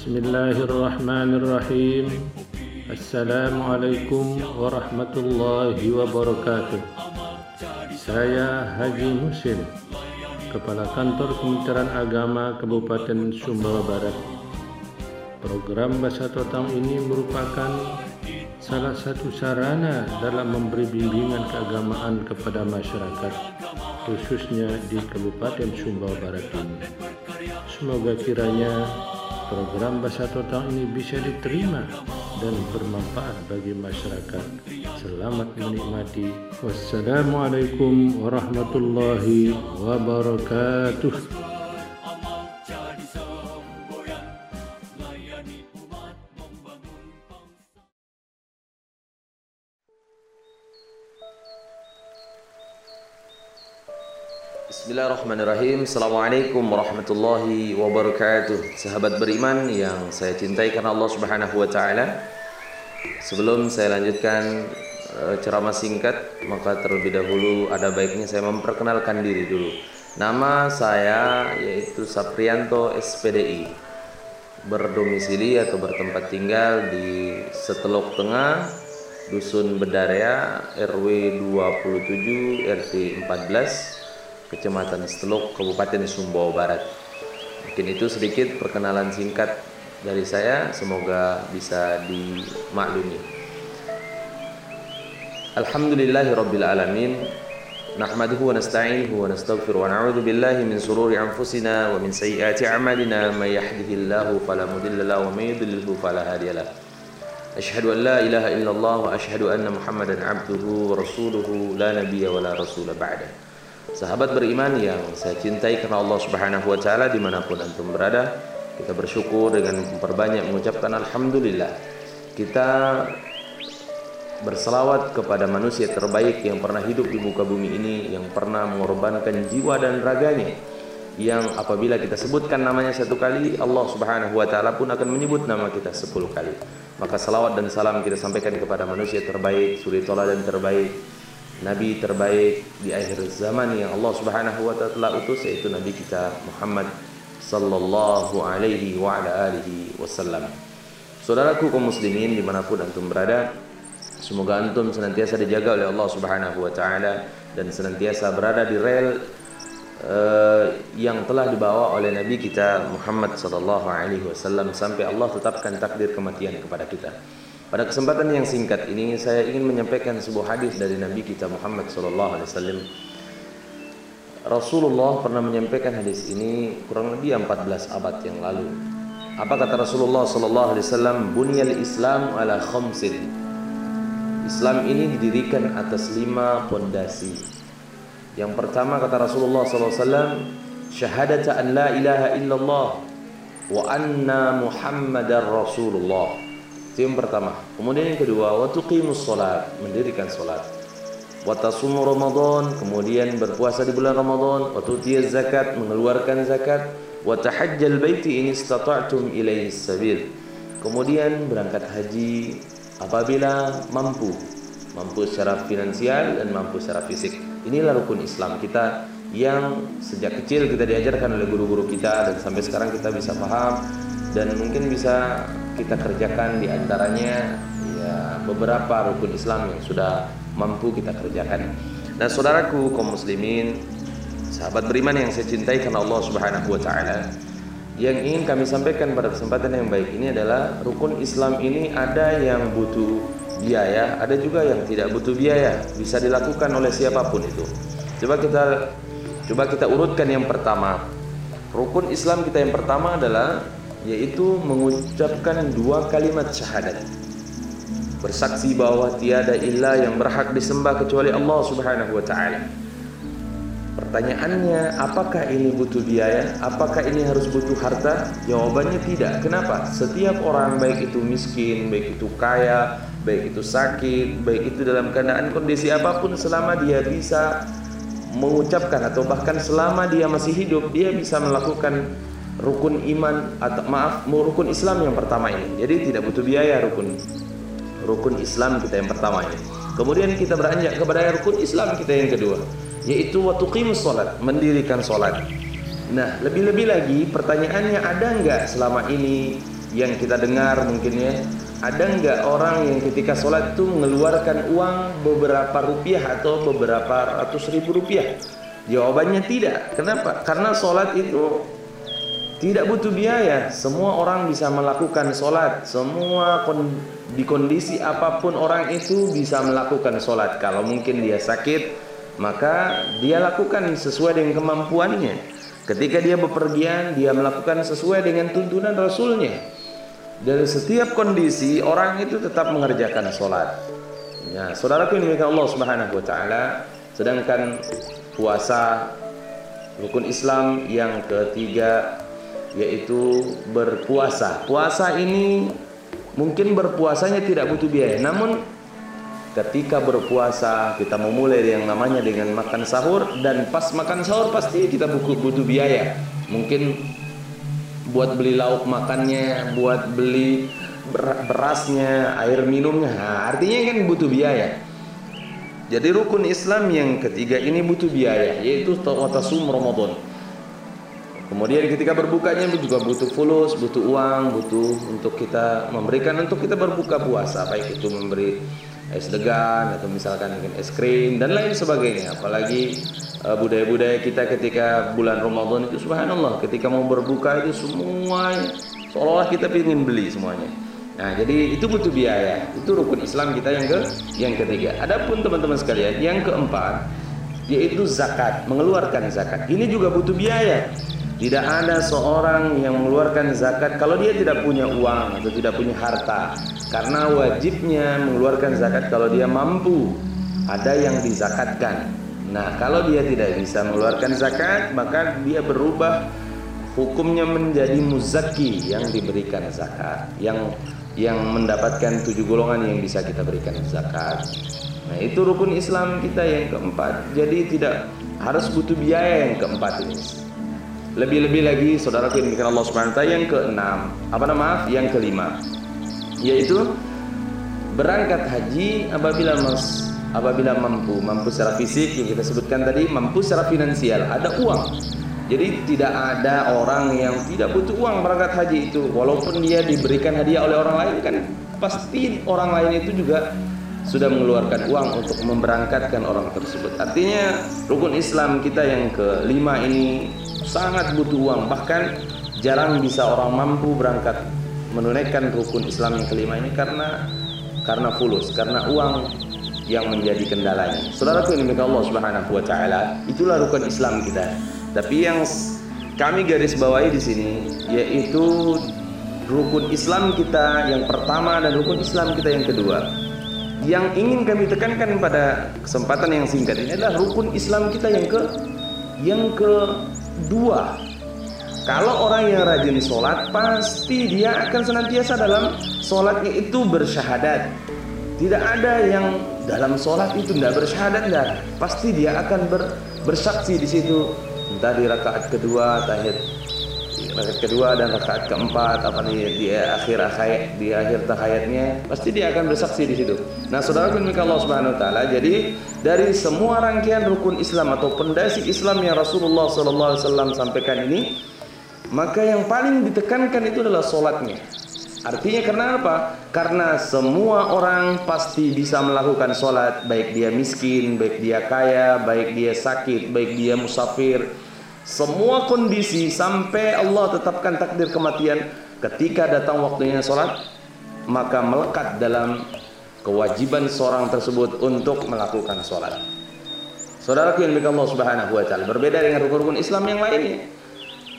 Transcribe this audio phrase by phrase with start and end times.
[0.00, 2.06] بسم الله الرحمن الرحيم
[2.96, 4.24] السلام عليكم
[4.56, 6.80] ورحمة الله وبركاته
[7.92, 9.60] Saya Haji Musin
[10.48, 14.16] Kepala Kantor Kementerian Agama Kabupaten Sumbawa Barat
[15.44, 18.00] Program Bahasa Totang ini merupakan
[18.56, 23.32] salah satu sarana dalam memberi bimbingan keagamaan kepada masyarakat
[24.08, 26.80] khususnya di Kabupaten Sumbawa Barat ini.
[27.68, 28.88] Semoga kiranya
[29.51, 31.83] program Bahasa Totang ini bisa diterima
[32.39, 34.45] dan bermanfaat bagi masyarakat.
[35.03, 36.31] Selamat menikmati.
[36.63, 39.51] Wassalamualaikum warahmatullahi
[39.83, 41.40] wabarakatuh.
[55.01, 55.89] Bismillahirrahmanirrahim.
[55.89, 58.77] Assalamualaikum warahmatullahi wabarakatuh.
[58.77, 62.21] Sahabat beriman yang saya cintai karena Allah subhanahu wa ta'ala.
[63.25, 64.69] Sebelum saya lanjutkan
[65.17, 69.73] uh, ceramah singkat Maka terlebih dahulu ada baiknya saya memperkenalkan diri dulu.
[70.21, 73.73] Nama saya yaitu Saprianto SPDI
[74.69, 78.69] Berdomisili atau bertempat tinggal di Setelok Tengah
[79.33, 82.93] Dusun Bedaria RW 27 RT
[83.25, 84.00] 14
[84.51, 86.83] Kecamatan Seteluk, Kabupaten Sumbawa Barat.
[87.63, 89.47] Mungkin itu sedikit perkenalan singkat
[90.03, 93.15] dari saya, semoga bisa dimaklumi.
[95.55, 97.15] Alhamdulillahirabbil alamin.
[97.95, 98.07] Wa
[98.55, 104.43] nasta'inuhu wa nastaghfiruh wa na'udzu billahi min sururi anfusina wa min sayyiati a'malina may yahdihillahu
[104.43, 105.15] fala mudilla.
[107.55, 110.99] Ashhadu an la illallah ashhadu anna Muhammadan 'abduhu wa
[111.79, 111.91] la.
[113.89, 118.37] Sahabat beriman yang saya cintai karena Allah Subhanahu wa taala di mana pun antum berada,
[118.77, 121.73] kita bersyukur dengan memperbanyak mengucapkan alhamdulillah.
[122.37, 122.69] Kita
[124.45, 129.81] berselawat kepada manusia terbaik yang pernah hidup di muka bumi ini, yang pernah mengorbankan jiwa
[129.81, 130.53] dan raganya.
[131.19, 135.73] Yang apabila kita sebutkan namanya satu kali, Allah Subhanahu wa taala pun akan menyebut nama
[135.73, 136.53] kita sepuluh kali.
[137.01, 140.89] Maka salawat dan salam kita sampaikan kepada manusia terbaik, suri dan terbaik,
[141.61, 146.89] nabi terbaik di akhir zaman yang Allah Subhanahu wa taala utus yaitu nabi kita Muhammad
[147.41, 150.49] sallallahu alaihi wa ala alihi wasallam.
[151.21, 153.53] Saudaraku kaum muslimin di mana pun antum berada,
[154.01, 159.21] semoga antum senantiasa dijaga oleh Allah Subhanahu wa taala dan senantiasa berada di rel
[160.05, 160.65] uh,
[160.97, 166.57] yang telah dibawa oleh nabi kita Muhammad sallallahu alaihi wasallam sampai Allah tetapkan takdir kematian
[166.57, 167.11] kepada kita.
[167.71, 172.35] Pada kesempatan yang singkat ini saya ingin menyampaikan sebuah hadis dari Nabi kita Muhammad sallallahu
[172.35, 172.79] alaihi wasallam.
[174.43, 178.67] Rasulullah pernah menyampaikan hadis ini kurang lebih 14 abad yang lalu.
[179.39, 181.17] Apa kata Rasulullah sallallahu alaihi wasallam?
[181.31, 183.31] Bunyal Islam ala khamsin.
[184.43, 187.39] Islam ini didirikan atas lima pondasi.
[188.35, 190.29] Yang pertama kata Rasulullah sallallahu alaihi wasallam,
[191.55, 192.87] an la ilaha illallah
[193.71, 196.50] wa anna Muhammadar Rasulullah.
[196.91, 197.55] Itu yang pertama.
[197.79, 200.59] Kemudian yang kedua, wa tuqimus salat, mendirikan salat.
[201.47, 206.91] Wa tasumu Ramadan, kemudian berpuasa di bulan Ramadan, wa tutiyaz zakat, mengeluarkan zakat,
[207.23, 210.29] wa tahajjal baiti in istata'tum ilaihi sabil.
[210.83, 212.59] Kemudian berangkat haji
[212.99, 214.35] apabila mampu,
[214.93, 217.39] mampu secara finansial dan mampu secara fisik.
[217.65, 222.89] Inilah rukun Islam kita yang sejak kecil kita diajarkan oleh guru-guru kita dan sampai sekarang
[222.91, 223.79] kita bisa paham
[224.35, 225.45] dan mungkin bisa
[225.77, 227.57] kita kerjakan di antaranya
[228.01, 230.27] ya beberapa rukun Islam yang sudah
[230.57, 231.71] mampu kita kerjakan.
[232.19, 233.79] Nah, saudaraku kaum muslimin,
[234.51, 237.31] sahabat beriman yang saya cintai karena Allah Subhanahu wa taala,
[237.97, 242.73] yang ingin kami sampaikan pada kesempatan yang baik ini adalah rukun Islam ini ada yang
[242.75, 243.21] butuh
[243.61, 247.65] biaya, ada juga yang tidak butuh biaya, bisa dilakukan oleh siapa pun itu.
[248.21, 248.63] Coba kita
[249.49, 251.01] coba kita urutkan yang pertama.
[251.71, 253.63] Rukun Islam kita yang pertama adalah
[254.07, 256.97] yaitu mengucapkan dua kalimat syahadat
[258.21, 262.61] bersaksi bahwa tiada ilah yang berhak disembah kecuali Allah Subhanahu wa taala.
[263.91, 266.55] Pertanyaannya, apakah ini butuh biaya?
[266.63, 268.31] Apakah ini harus butuh harta?
[268.47, 269.43] Jawabannya tidak.
[269.43, 269.83] Kenapa?
[269.91, 275.51] Setiap orang baik itu miskin, baik itu kaya, baik itu sakit, baik itu dalam keadaan
[275.51, 277.67] kondisi apa pun selama dia bisa
[278.31, 282.15] mengucapkan atau bahkan selama dia masih hidup, dia bisa melakukan
[282.59, 285.79] rukun iman atau maaf rukun Islam yang pertama ini.
[285.79, 287.15] Jadi tidak butuh biaya rukun
[288.03, 289.57] rukun Islam kita yang pertama ini.
[289.95, 292.57] Kemudian kita beranjak kepada rukun Islam kita yang kedua,
[293.05, 295.45] yaitu waktu qimus salat, mendirikan salat.
[296.11, 299.61] Nah, lebih-lebih lagi pertanyaannya ada enggak selama ini
[299.91, 301.33] yang kita dengar mungkin ya
[301.81, 304.95] ada nggak orang yang ketika sholat itu mengeluarkan uang
[305.25, 308.37] beberapa rupiah atau beberapa ratus ribu rupiah
[308.87, 311.59] jawabannya tidak kenapa karena sholat itu
[312.61, 313.73] tidak butuh biaya.
[313.73, 315.89] Semua orang bisa melakukan sholat.
[315.89, 316.61] Semua
[317.33, 320.61] di kondisi apa pun orang itu bisa melakukan sholat.
[320.61, 325.35] Kalau mungkin dia sakit maka dia lakukan sesuai dengan kemampuannya.
[325.89, 329.57] Ketika dia bepergian dia melakukan sesuai dengan tuntunan Rasulnya.
[330.41, 333.73] Dari setiap kondisi orang itu tetap mengerjakan sholat.
[334.53, 336.63] Ya saudaraku ini Allah subhanahu wa ta'ala
[337.17, 337.81] sedangkan
[338.37, 339.13] puasa
[339.97, 342.20] rukun Islam yang ketiga
[342.75, 344.63] yaitu berpuasa.
[344.67, 345.71] Puasa ini
[346.39, 348.63] mungkin berpuasanya tidak butuh biaya, namun
[349.51, 355.11] ketika berpuasa kita memulai yang namanya dengan makan sahur dan pas makan sahur pasti kita
[355.11, 356.15] butuh butuh biaya.
[356.47, 356.95] Mungkin
[358.11, 360.67] buat beli lauk makannya, buat beli
[361.47, 363.11] berasnya, air minumnya.
[363.11, 364.79] Nah, artinya kan butuh biaya.
[365.91, 370.15] Jadi rukun Islam yang ketiga ini butuh biaya, yaitu tawatasum Ramadan.
[371.51, 377.19] Kemudian ketika berbukanya juga butuh fulus, butuh uang, butuh untuk kita memberikan untuk kita berbuka
[377.19, 378.55] puasa, baik itu memberi
[379.11, 382.39] es degan atau misalkan mungkin es krim dan lain sebagainya.
[382.39, 383.03] Apalagi
[383.43, 388.55] uh, budaya-budaya kita ketika bulan Ramadan itu subhanallah, ketika mau berbuka itu semua
[389.11, 390.71] seolah-olah kita ingin beli semuanya.
[391.19, 392.63] Nah, jadi itu butuh biaya.
[392.79, 393.99] Itu rukun Islam kita yang ke
[394.39, 394.95] yang ketiga.
[395.03, 397.11] Adapun teman-teman sekalian, yang keempat
[397.67, 399.67] yaitu zakat, mengeluarkan zakat.
[399.67, 400.87] Ini juga butuh biaya.
[401.41, 406.53] Tidak ada seorang yang mengeluarkan zakat kalau dia tidak punya uang atau tidak punya harta.
[406.93, 410.13] Karena wajibnya mengeluarkan zakat kalau dia mampu.
[410.69, 412.13] Ada yang dizakatkan.
[412.53, 416.29] Nah, kalau dia tidak bisa mengeluarkan zakat, maka dia berubah
[416.93, 420.69] hukumnya menjadi muzaki yang diberikan zakat, yang
[421.17, 424.45] yang mendapatkan tujuh golongan yang bisa kita berikan zakat.
[425.09, 427.33] Nah, itu rukun Islam kita yang keempat.
[427.33, 428.05] Jadi tidak
[428.37, 430.50] harus butuh biaya yang keempat ini.
[431.11, 434.15] Lebih-lebih lagi saudara demikian Allah Subhanahu taala yang keenam.
[434.31, 434.87] Apa nama?
[434.87, 435.59] Yang kelima.
[436.39, 436.95] Yaitu
[437.99, 443.67] berangkat haji apabila mas apabila mampu, mampu secara fisik yang kita sebutkan tadi, mampu secara
[443.67, 445.03] finansial, ada uang.
[445.51, 450.63] Jadi tidak ada orang yang tidak butuh uang berangkat haji itu walaupun dia diberikan hadiah
[450.63, 451.35] oleh orang lain kan
[451.83, 453.51] pasti orang lain itu juga
[454.07, 456.95] sudah mengeluarkan uang untuk memberangkatkan orang tersebut.
[456.95, 457.59] Artinya
[457.91, 460.31] rukun Islam kita yang kelima ini
[460.65, 462.17] sangat butuh uang bahkan
[462.61, 464.37] jarang bisa orang mampu berangkat
[464.91, 467.25] menunaikan rukun Islam yang kelima ini karena
[467.87, 469.31] karena fulus karena uang
[469.89, 471.11] yang menjadi kendalanya.
[471.11, 474.45] Saudaraku ini Allah Subhanahu wa taala, itulah rukun Islam kita.
[474.95, 475.43] Tapi yang
[476.15, 477.49] kami garis bawahi di sini
[477.91, 478.77] yaitu
[479.51, 482.99] rukun Islam kita yang pertama dan rukun Islam kita yang kedua.
[483.81, 488.41] Yang ingin kami tekankan pada kesempatan yang singkat ini adalah rukun Islam kita yang ke
[489.25, 489.73] yang ke
[490.47, 490.99] Dua,
[491.81, 497.71] kalau orang yang rajin sholat pasti dia akan senantiasa dalam sholatnya itu bersyahadat.
[498.37, 499.37] Tidak ada yang
[499.69, 501.47] dalam sholat itu tidak bersyahadat enggak.
[501.77, 502.81] Pasti dia akan ber,
[503.25, 504.29] bersaksi di situ.
[504.77, 506.37] Entah di rakaat kedua, tahiyat
[507.31, 512.51] rakaat kedua dan rakaat keempat apa di, di akhir akhir di akhir tahayatnya pasti dia
[512.51, 513.35] akan bersaksi di situ.
[513.71, 518.67] Nah, saudara bin Allah Subhanahu wa taala, jadi dari semua rangkaian rukun Islam atau pendasi
[518.67, 521.39] Islam yang Rasulullah sallallahu alaihi wasallam sampaikan ini,
[522.11, 524.59] maka yang paling ditekankan itu adalah solatnya.
[525.21, 526.15] Artinya karena apa?
[526.49, 532.73] Karena semua orang pasti bisa melakukan solat, baik dia miskin, baik dia kaya, baik dia
[532.73, 534.49] sakit, baik dia musafir,
[535.01, 538.69] semua kondisi sampai Allah tetapkan takdir kematian
[539.01, 540.61] ketika datang waktunya sholat
[541.25, 542.61] maka melekat dalam
[543.25, 546.17] kewajiban seorang tersebut untuk melakukan sholat.
[547.21, 550.65] Saudaraku yang Allah subhanahu wa ta'ala berbeda dengan rukun-rukun Islam yang lainnya.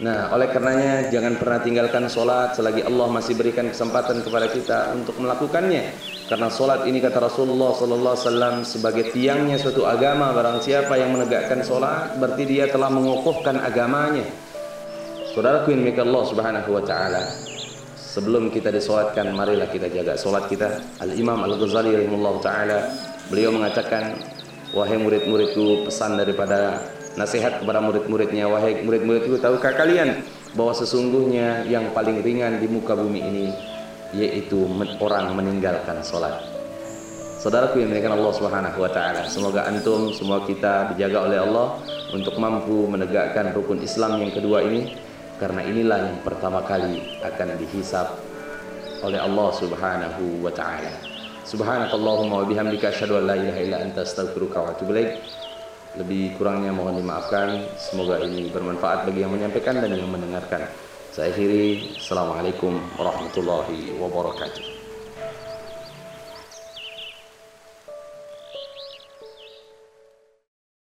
[0.00, 5.16] Nah oleh karenanya jangan pernah tinggalkan sholat selagi Allah masih berikan kesempatan kepada kita untuk
[5.20, 5.92] melakukannya
[6.30, 11.10] karena solat ini kata Rasulullah sallallahu alaihi wasallam sebagai tiangnya suatu agama barang siapa yang
[11.10, 14.30] menegakkan solat berarti dia telah mengukuhkan agamanya.
[15.34, 17.26] Saudaraku yang milik Allah Subhanahu wa taala.
[17.98, 20.78] Sebelum kita disolatkan marilah kita jaga solat kita.
[21.02, 22.78] Al-Imam Al-Ghazali rahimahullah taala
[23.26, 24.14] beliau mengatakan
[24.70, 26.78] wahai murid-muridku pesan daripada
[27.18, 30.22] nasihat kepada murid-muridnya wahai murid-muridku tahukah kalian
[30.54, 33.69] bahwa sesungguhnya yang paling ringan di muka bumi ini
[34.14, 34.66] yaitu
[34.98, 36.42] orang meninggalkan sholat.
[37.40, 41.80] Saudaraku yang dimuliakan Allah Subhanahu wa taala, semoga antum semua kita dijaga oleh Allah
[42.12, 44.92] untuk mampu menegakkan rukun Islam yang kedua ini
[45.40, 48.12] karena inilah yang pertama kali akan dihisap
[49.00, 50.92] oleh Allah Subhanahu wa taala.
[51.48, 55.24] Subhanakallahumma wa bihamdika asyhadu an la ilaha illa anta astaghfiruka wa atubu ilaik.
[55.96, 57.66] Lebih kurangnya mohon dimaafkan.
[57.80, 60.68] Semoga ini bermanfaat bagi yang menyampaikan dan yang mendengarkan.
[61.10, 61.98] Saya akhiri.
[61.98, 64.79] Assalamualaikum warahmatullahi wabarakatuh.